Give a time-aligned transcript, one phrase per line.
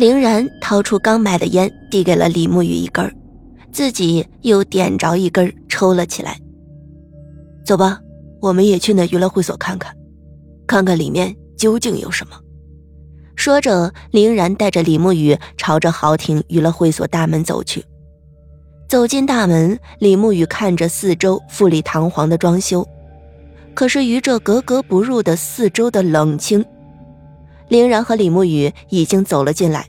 [0.00, 3.14] 凌然掏出刚买的烟，递给了李沐雨一根，
[3.70, 6.40] 自己又点着一根抽了起来。
[7.66, 8.00] 走吧，
[8.40, 9.94] 我们也去那娱乐会所看看，
[10.66, 12.32] 看看里面究竟有什么。
[13.36, 17.84] 说着，凌然带着李沐雨朝着豪庭娱乐会所大门走去。
[18.88, 22.88] 走进大门，李沐雨看着四周富丽堂皇的装修，
[23.74, 26.64] 可是与这格格不入的四周的冷清。
[27.70, 29.88] 凌然和李沐雨已经走了进来，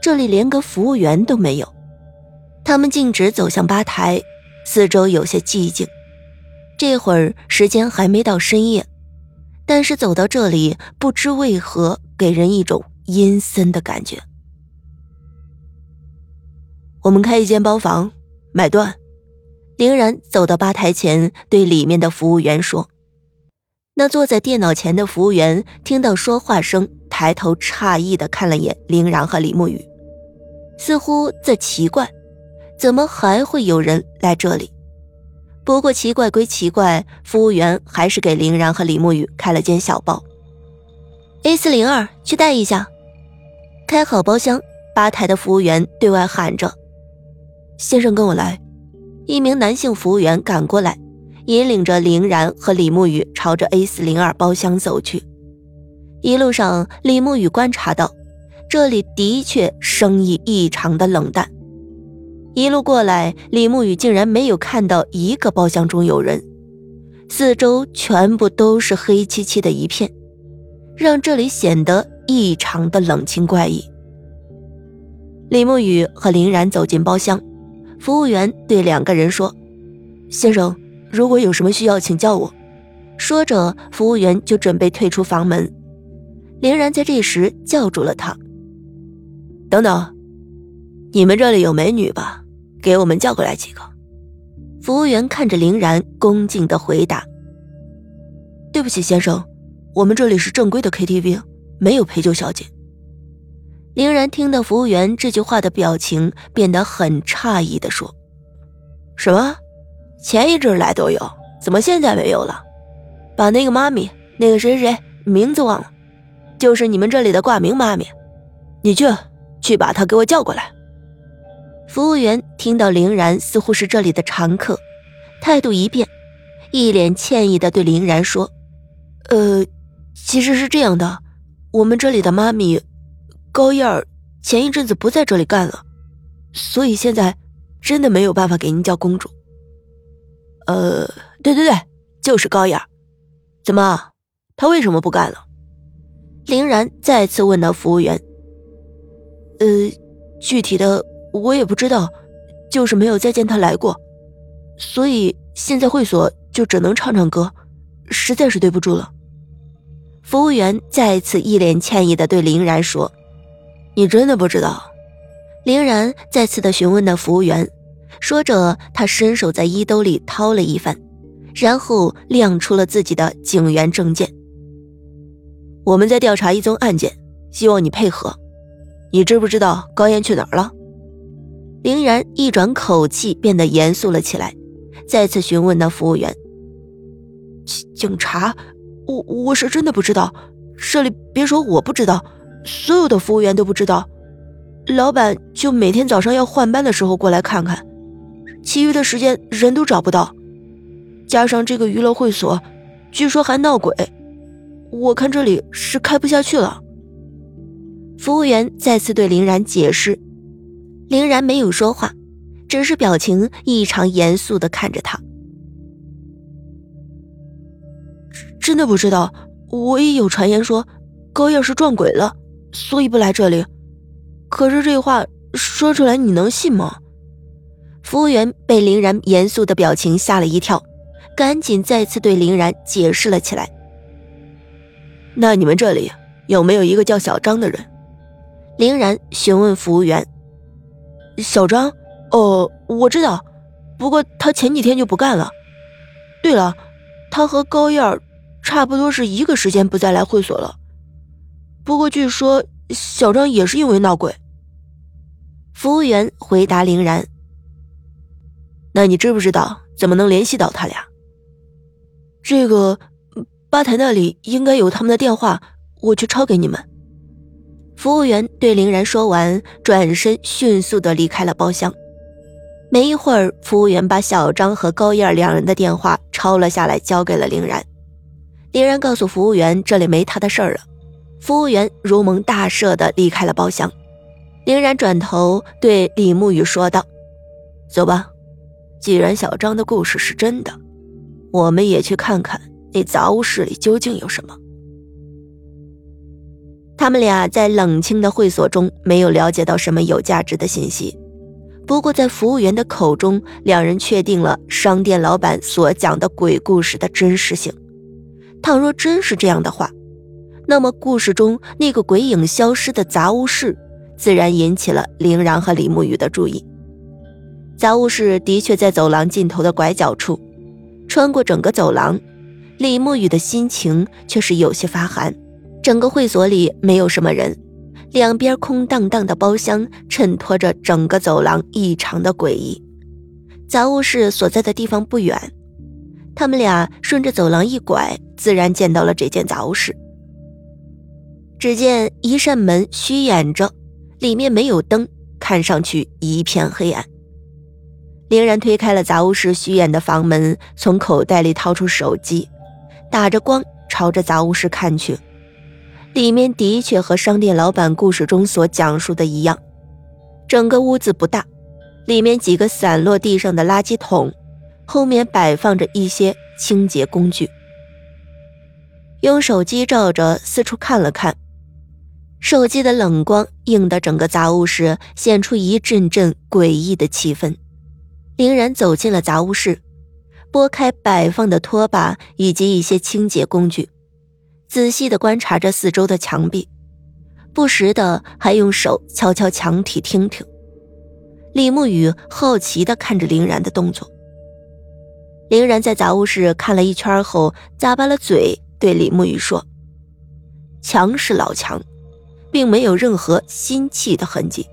[0.00, 1.74] 这里连个服务员都没有。
[2.64, 4.22] 他们径直走向吧台，
[4.64, 5.86] 四周有些寂静。
[6.78, 8.86] 这会儿时间还没到深夜，
[9.66, 14.22] 但是走到这里，不知为何给人一种阴森的感觉。
[17.02, 18.12] 我们开一间包房，
[18.52, 18.94] 买断。
[19.76, 22.88] 凌然走到吧台前，对里面的服务员说。
[23.94, 29.84] 那坐在电脑前的服务员听到说话声，抬头诧异的看了眼林然和李沐雨，
[30.78, 32.08] 似乎在奇怪，
[32.78, 34.70] 怎么还会有人来这里？
[35.64, 40.22] 不过奇怪归奇怪，服务员还是给林然和李沐雨开了间小包。
[41.42, 42.88] A 四零二，去带一下。
[43.86, 44.60] 开好包厢，
[44.94, 46.72] 吧台的服务员对外喊着
[47.78, 48.60] ：“先生，跟我来。”
[49.26, 50.98] 一名男性服务员赶过来。
[51.46, 55.24] 引领着林然和李沐雨朝着 A 四零二包厢走去。
[56.20, 58.10] 一路上，李沐雨观察到，
[58.68, 61.48] 这里的确生意异常的冷淡。
[62.54, 66.42] 一路过来，李沐雨竟然没有看到一个包厢中有人，
[67.28, 70.10] 四周全部都是黑漆漆的一片，
[70.96, 73.84] 让这里显得异常的冷清怪异。
[75.50, 77.40] 李沐雨和林然走进包厢，
[78.00, 79.54] 服务员对两个人说
[80.30, 80.74] ：“先生。”
[81.10, 82.52] 如果有什么需要，请叫我。
[83.16, 85.72] 说着，服务员就准备退出房门。
[86.60, 88.36] 林然在这时叫住了他
[89.70, 90.14] ：“等等，
[91.12, 92.42] 你们这里有美女吧？
[92.82, 93.80] 给我们叫过来几个。”
[94.82, 97.24] 服务员看着林然，恭敬的回答
[98.72, 99.44] ：“对不起，先生，
[99.94, 101.40] 我们这里是正规的 KTV，
[101.78, 102.64] 没有陪酒小姐。”
[103.94, 108.14] 林然听到服务员这句话的表情变得很诧异的说
[109.16, 109.56] ：“什么？”
[110.20, 111.20] 前一阵来都有，
[111.62, 112.62] 怎么现在没有了？
[113.36, 115.90] 把那个妈咪，那个谁谁名字忘了，
[116.58, 118.06] 就是你们这里的挂名妈咪，
[118.82, 119.06] 你去，
[119.60, 120.72] 去把她给我叫过来。
[121.88, 124.78] 服务员听到林然似乎是这里的常客，
[125.40, 126.06] 态度一变，
[126.70, 128.50] 一脸歉意的对林然说
[129.30, 129.64] ：“呃，
[130.14, 131.18] 其实是这样的，
[131.72, 132.80] 我们这里的妈咪
[133.52, 134.06] 高燕儿
[134.42, 135.82] 前一阵子不在这里干了，
[136.52, 137.34] 所以现在
[137.80, 139.30] 真的没有办法给您叫公主。”
[140.66, 141.06] 呃，
[141.42, 141.74] 对对对，
[142.20, 142.84] 就是高燕儿
[143.64, 144.10] 怎么，
[144.56, 145.46] 他为什么不干了？
[146.48, 148.18] 凌然再次问到服务员。
[149.60, 149.66] 呃，
[150.40, 152.08] 具体的我也不知道，
[152.70, 153.94] 就是没有再见他来过，
[154.78, 157.52] 所以现在会所就只能唱唱歌，
[158.08, 159.10] 实在是对不住了。
[160.22, 163.12] 服务员再次一脸歉意的对林然说
[163.94, 164.82] ：“你真的不知道？”
[165.66, 167.68] 林然再次的询问那服务员。
[168.20, 170.98] 说着，他伸手在衣兜里掏了一番，
[171.54, 174.32] 然后亮出了自己的警员证件。
[175.84, 177.12] 我们在调查一宗案件，
[177.50, 178.34] 希望你配合。
[179.12, 180.70] 你知不知道高燕去哪儿了？
[181.82, 184.54] 林然一转口气变得严肃了起来，
[185.08, 186.34] 再次询问那服务员
[187.64, 188.54] ：“警警察，
[189.06, 190.34] 我我是真的不知道。
[190.76, 192.24] 这里别说我不知道，
[192.64, 194.06] 所有的服务员都不知道。
[194.88, 197.84] 老板就每天早上要换班的时候过来看看。”
[198.62, 200.34] 其余的时间人都找不到，
[201.26, 202.60] 加上这个娱乐会所，
[203.10, 203.94] 据说还闹鬼，
[204.90, 206.80] 我看这里是开不下去了。
[208.18, 210.18] 服务员再次对林然解释，
[211.08, 212.12] 林然没有说话，
[212.68, 215.20] 只是表情异常严肃的看着他。
[218.60, 219.32] 真的不知道，
[219.70, 220.86] 我也有传言说
[221.32, 222.34] 高燕是撞鬼了，
[222.72, 223.64] 所以不来这里。
[224.48, 225.24] 可是这话
[225.54, 226.96] 说出来，你能信吗？
[228.02, 230.82] 服务员被林然严肃的表情吓了一跳，
[231.36, 233.68] 赶紧再次对林然解释了起来。
[235.40, 236.10] 那你们这里
[236.48, 237.78] 有没有一个叫小张的人？
[238.76, 240.26] 林然询问服务员。
[241.36, 241.92] 小张？
[242.32, 243.44] 哦，我知道，
[243.96, 245.48] 不过他前几天就不干了。
[246.42, 246.74] 对了，
[247.30, 248.20] 他和高燕
[248.64, 250.74] 差不多是一个时间不再来会所了。
[251.84, 254.34] 不过据说小张也是因为闹鬼。
[255.72, 257.24] 服务员回答林然。
[258.92, 260.96] 那你知不知道怎么能联系到他俩？
[262.42, 262.98] 这个
[263.70, 265.60] 吧台那里应该有他们的电话，
[266.00, 266.82] 我去抄给你们。
[267.96, 271.92] 服务员对林然说完，转身迅速的离开了包厢。
[272.90, 277.84] 没一会儿，服务员把小张和高燕两人的电话抄了下来，交给了林然。
[278.72, 280.80] 林然告诉服务员这里没他的事儿了。
[281.40, 283.92] 服务员如蒙大赦的离开了包厢。
[284.64, 287.04] 林然转头对李沐雨说道
[287.92, 288.28] ：“走吧，
[289.00, 290.72] 既然小张的故事是真的，
[291.52, 292.60] 我们也去看看
[292.92, 294.56] 那杂物室里究竟有什么。”
[296.96, 301.16] 他们俩在冷清的会所中没有了解到什么有价值的信息，
[301.86, 307.72] 不过在服务员的口中，两人确定了商店老板所讲的鬼故事的真实性。
[308.60, 309.88] 倘若真是这样的话，
[310.66, 313.78] 那么故事中那个鬼影消失的杂物室，
[314.16, 316.64] 自然引起了林然和李沐雨的注意。
[317.76, 320.38] 杂物室的确在走廊尽头的拐角处，
[321.06, 322.18] 穿过整个走廊，
[322.78, 325.34] 李沐雨的心情却是有些发寒。
[325.82, 327.56] 整个会所里没有什么人，
[328.12, 332.82] 两边空荡荡的包厢衬托着整个走廊异常的诡异。
[333.68, 335.36] 杂物室所在的地方不远，
[336.34, 339.96] 他们俩顺着走廊一拐，自然见到了这间杂物室。
[341.58, 343.72] 只见一扇门虚掩着，
[344.20, 345.08] 里面没有灯，
[345.40, 347.04] 看上去一片黑暗。
[348.28, 352.48] 凌然推开了杂物室虚掩的房门，从口袋里掏出手机，
[353.10, 355.18] 打着光朝着杂物室看去。
[356.14, 359.58] 里面的确和商店老板故事中所讲述的一样，
[360.48, 361.44] 整个屋子不大，
[362.06, 364.32] 里面几个散落地上的垃圾桶，
[364.86, 367.48] 后面摆放着一些清洁工具。
[369.20, 371.36] 用手机照着，四处看了看，
[372.40, 377.56] 手机的冷光映得整个杂物室显出一阵阵诡异的气氛。
[378.36, 379.82] 林然走进了杂物室，
[380.50, 383.88] 拨开摆放的拖把以及一些清洁工具。
[384.68, 386.68] 仔细的观察着四周的墙壁，
[387.54, 390.46] 不时的还用手敲敲墙体听听。
[391.54, 394.08] 李沐雨好奇的看着林然的动作。
[395.48, 399.66] 林然在杂物室看了一圈后，咂巴了嘴，对李沐雨说
[400.82, 401.82] ：“墙是老墙，
[402.52, 404.68] 并没有任何新砌的痕迹，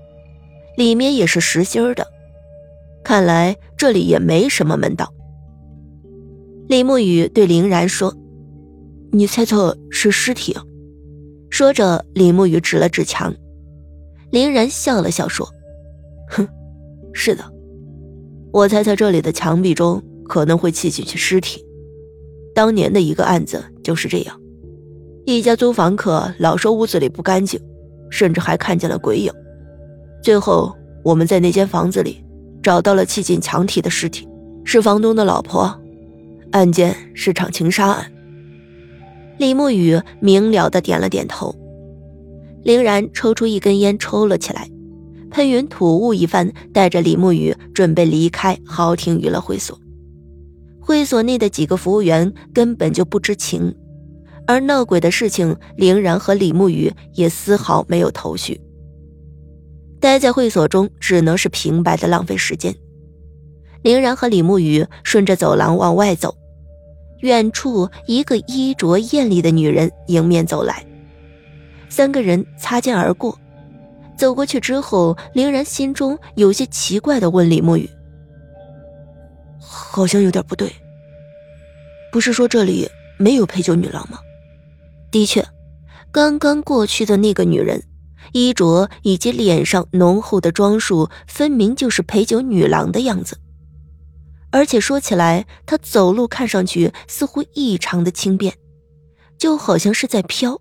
[0.76, 2.06] 里面也是实心的，
[3.02, 5.10] 看来这里也没什么门道。”
[6.68, 8.14] 李沐雨对林然说。
[9.12, 10.54] 你猜测是尸体？
[11.48, 13.32] 说着，李沐雨指了指墙。
[14.30, 15.48] 林然笑了笑说
[16.28, 16.46] ：“哼，
[17.14, 17.44] 是的，
[18.52, 21.64] 我猜测这里的墙壁中可能会砌进去尸体。
[22.54, 24.38] 当年的一个案子就是这样，
[25.24, 27.58] 一家租房客老说屋子里不干净，
[28.10, 29.32] 甚至还看见了鬼影。
[30.22, 32.22] 最后，我们在那间房子里
[32.60, 34.28] 找到了砌进墙体的尸体，
[34.64, 35.80] 是房东的老婆。
[36.56, 38.10] 案件是场情杀案。”
[39.38, 41.54] 李沐雨明了的点了点头，
[42.62, 44.70] 凌然抽出一根烟抽了起来，
[45.30, 49.78] 喷云吐雾一番，带着李沐雨准备离开豪庭娱乐会所。
[50.80, 53.74] 会所内的几个服务员根本就不知情，
[54.46, 58.58] 而闹鬼的事情，凌然和李沐雨也丝毫没有头绪。
[60.00, 62.74] 待在会所中，只能是平白的浪费时间。
[63.82, 66.34] 凌然和李沐雨顺着走廊往外走。
[67.20, 70.84] 远处，一个衣着艳丽的女人迎面走来，
[71.88, 73.38] 三个人擦肩而过。
[74.16, 77.88] 走过去之后，凌然心中有些奇怪的问李沐雨
[79.60, 80.72] ：“好像有点不对，
[82.10, 84.18] 不是说这里没有陪酒女郎吗？”
[85.10, 85.46] 的确，
[86.10, 87.82] 刚刚过去的那个女人，
[88.32, 93.38] 衣着以及脸上浓厚的装束，分明就是陪酒女郎的样子。
[94.50, 98.54] 而且说起来，他走路看上去似乎异常的轻便，
[99.36, 100.60] 就好像是在飘。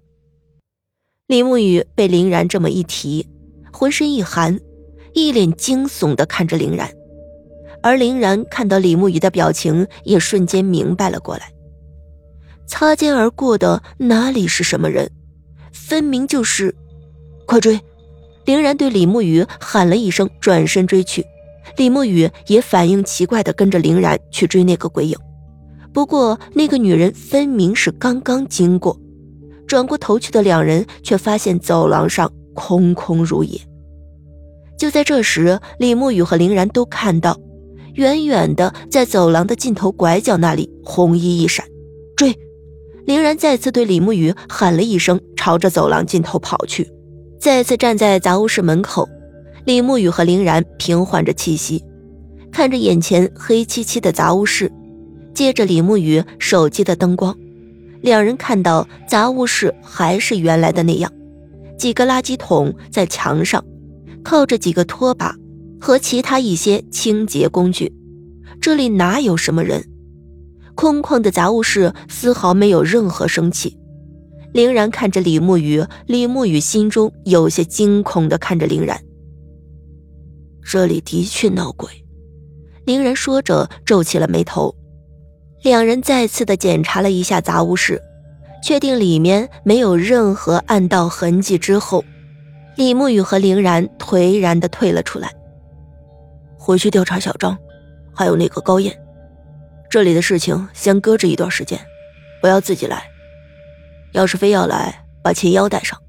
[1.28, 3.28] 李沐雨被林然这么一提，
[3.72, 4.60] 浑身一寒，
[5.14, 6.92] 一脸惊悚的看着林然。
[7.82, 11.52] 而林然看到李沐雨的表情，也瞬间明白了过来。
[12.68, 15.12] 擦肩而过的哪里是什么人，
[15.72, 16.76] 分明就是……
[17.46, 17.80] 快追！
[18.46, 21.24] 林然对李沐雨喊了一声，转身追去。
[21.78, 25.18] 李沐雨也反应奇怪的跟着林然去追那个鬼影，
[25.94, 28.98] 不过那个女人分明是刚刚经过，
[29.68, 33.60] 转过头去的两人却发现走廊上空空如也。
[34.78, 37.38] 就在这时，李沐雨和林然都看到，
[37.94, 41.66] 远远的在走廊的尽头拐角那里红衣一闪，
[42.16, 42.38] 追！
[43.06, 46.90] 林然再次对李沐雨喊了一声，朝着走廊尽头跑去，
[47.40, 49.08] 再次站在杂物室门口。
[49.66, 51.84] 李沐雨和林然平缓着气息，
[52.52, 54.72] 看着眼前黑漆漆的杂物室，
[55.34, 57.36] 借着李沐雨手机的灯光，
[58.02, 61.12] 两人看到杂物室还是原来的那样，
[61.80, 63.66] 几个垃圾桶在墙上，
[64.24, 65.36] 靠着几个拖把
[65.82, 67.92] 和其他一些清洁工具。
[68.62, 69.84] 这里哪有什么人？
[70.76, 73.76] 空旷的杂物室丝毫没有任何生气。
[74.54, 79.02] 林然看着李慕雨，李慕雨心中有些惊恐的看着林然。
[80.68, 81.88] 这里的确闹鬼，
[82.86, 84.76] 凌然说着皱起了眉头。
[85.62, 88.02] 两人再次的检查了一下杂物室，
[88.64, 92.04] 确定里面没有任何暗道痕迹之后，
[92.76, 95.32] 李慕雨和凌然颓然的退了出来，
[96.58, 97.56] 回去调查小张，
[98.12, 99.00] 还有那个高燕。
[99.88, 101.80] 这里的事情先搁置一段时间，
[102.42, 103.04] 不要自己来。
[104.14, 106.00] 要是非要来，把秦瑶带上。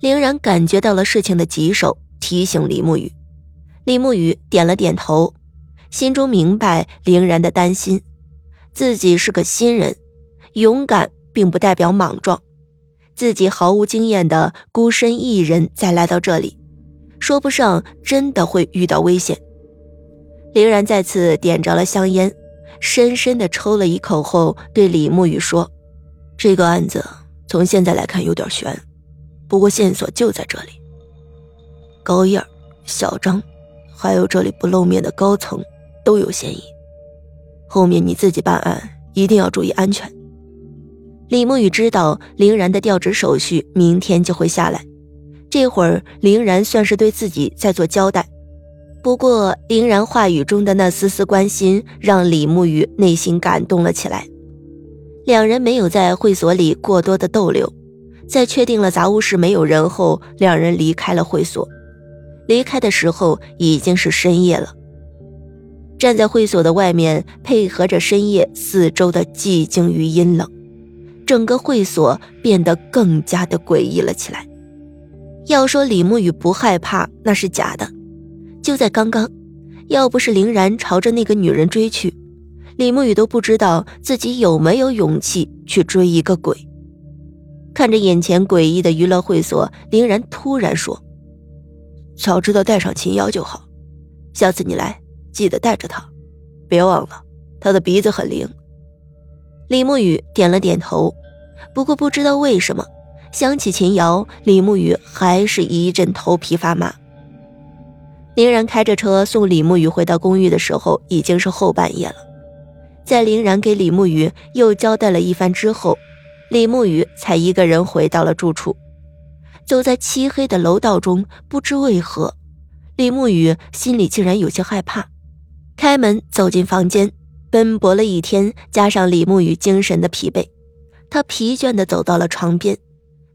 [0.00, 3.10] 凌然感觉到了事情的棘手，提醒李慕雨。
[3.84, 5.34] 李慕雨点了点头，
[5.90, 8.02] 心中明白凌然的担心。
[8.72, 9.96] 自己是个新人，
[10.54, 12.40] 勇敢并不代表莽撞。
[13.14, 16.58] 自己毫无经验的孤身一人再来到这里，
[17.20, 19.38] 说不上真的会遇到危险。
[20.52, 22.34] 凌然再次点着了香烟。
[22.80, 25.70] 深深的抽了一口后，对李慕雨说
[26.36, 27.02] ：“这个案子
[27.46, 28.78] 从现在来看有点悬，
[29.48, 30.72] 不过线索就在这里。
[32.02, 32.44] 高燕、
[32.84, 33.42] 小张，
[33.96, 35.62] 还有这里不露面的高层，
[36.04, 36.62] 都有嫌疑。
[37.66, 38.82] 后面你自己办案，
[39.14, 40.10] 一定要注意安全。”
[41.28, 44.84] 李慕雨知道林然的调职手续明天就会下来，
[45.48, 48.28] 这会儿林然算是对自己在做交代。
[49.02, 54.26] 不过，林然话语中的那丝丝关心，让李慕雨内心感动了起来。
[55.26, 57.72] 两人没有在会所里过多的逗留，
[58.28, 61.66] 在确定了杂物室没有人后，两人离开了会所。
[62.46, 64.74] 离开的时候已经是深夜了。
[65.98, 70.50] 站在会所的外面，配合着深夜四周的寂静与阴冷，
[71.24, 74.46] 整个会所变得更加的诡异了起来。
[75.46, 77.88] 要说李慕雨不害怕，那是假的。
[78.62, 79.30] 就在刚刚，
[79.88, 82.14] 要不是林然朝着那个女人追去，
[82.76, 86.56] 李慕雨都不知道自己有没有勇气去追一个鬼。
[87.74, 91.02] 看着眼前诡异的娱乐会所，林然突然说
[92.16, 93.64] ：“早知道带上秦瑶就好，
[94.32, 95.00] 下次你来
[95.32, 96.04] 记得带着她，
[96.68, 97.22] 别忘了
[97.60, 98.48] 她的鼻子很灵。”
[99.68, 101.14] 李慕雨点了点头，
[101.74, 102.84] 不过不知道为什么，
[103.32, 106.94] 想起秦瑶，李慕雨还是一阵头皮发麻。
[108.34, 112.16] 林然开着车送李慕雨回到公寓的时候，已经是后半夜了。
[113.04, 115.96] 在林然给李慕雨又交代了一番之后，
[116.50, 118.76] 李慕雨才一个人回到了住处。
[119.66, 122.34] 走在漆黑的楼道中，不知为何，
[122.96, 125.08] 李慕雨心里竟然有些害怕。
[125.76, 127.12] 开门走进房间，
[127.50, 130.48] 奔波了一天，加上李慕雨精神的疲惫，
[131.10, 132.78] 他疲倦地走到了床边，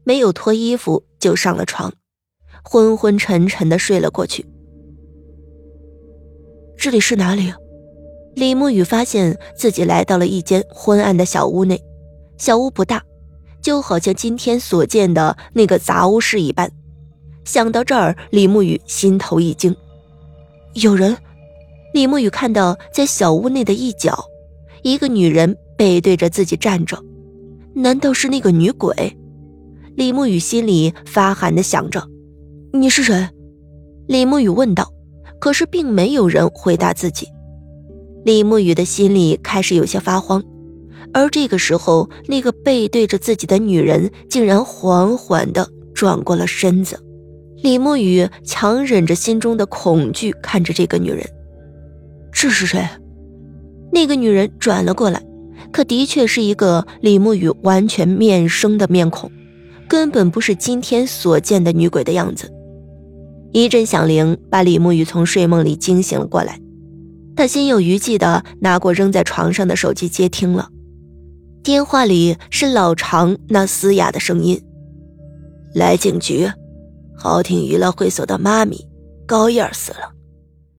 [0.04, 1.92] 没有脱衣服就上了床，
[2.62, 4.46] 昏昏沉沉地睡了过去。
[6.78, 7.50] 这里是哪里？
[7.50, 7.56] 啊
[8.36, 11.82] 李慕雨发现自己来到了一间昏暗的小屋内，
[12.38, 13.02] 小屋不大，
[13.62, 16.70] 就好像今天所见的那个杂物室一般。
[17.44, 19.74] 想到这儿，李慕雨心头一惊，
[20.74, 21.16] 有人。
[21.92, 24.24] 李慕雨看到在小屋内的一角，
[24.82, 26.96] 一个女人背对着自己站着，
[27.74, 29.16] 难道是那个女鬼？
[29.96, 32.06] 李慕雨心里发寒的想着
[32.72, 33.28] ：“你是谁？”
[34.06, 34.88] 李慕雨问道。
[35.40, 37.26] 可是并没有人回答自己，
[38.26, 40.44] 李慕雨的心里开始有些发慌。
[41.12, 46.98] 而这个时候，那个背对着自己的女人竟然缓缓地转过了身子。
[47.62, 51.24] 李慕雨强忍着心中的恐惧，看着这个女人。
[52.32, 52.88] 这是谁？
[53.92, 55.20] 那个女人转了过来，
[55.72, 59.30] 可的确是一个李慕雨完全面生的面孔，
[59.88, 62.50] 根本不是今天所见的女鬼的样子。
[63.52, 66.60] 一阵响铃把李慕雨从睡梦里惊醒了过来，
[67.34, 70.68] 他心有余悸的拿过扔在床上的手机接听了，
[71.62, 74.58] 电话里是老常那嘶哑的声音
[75.74, 76.50] ：“来警局，
[77.14, 78.88] 豪庭娱乐会所的妈咪
[79.26, 80.10] 高燕死了。”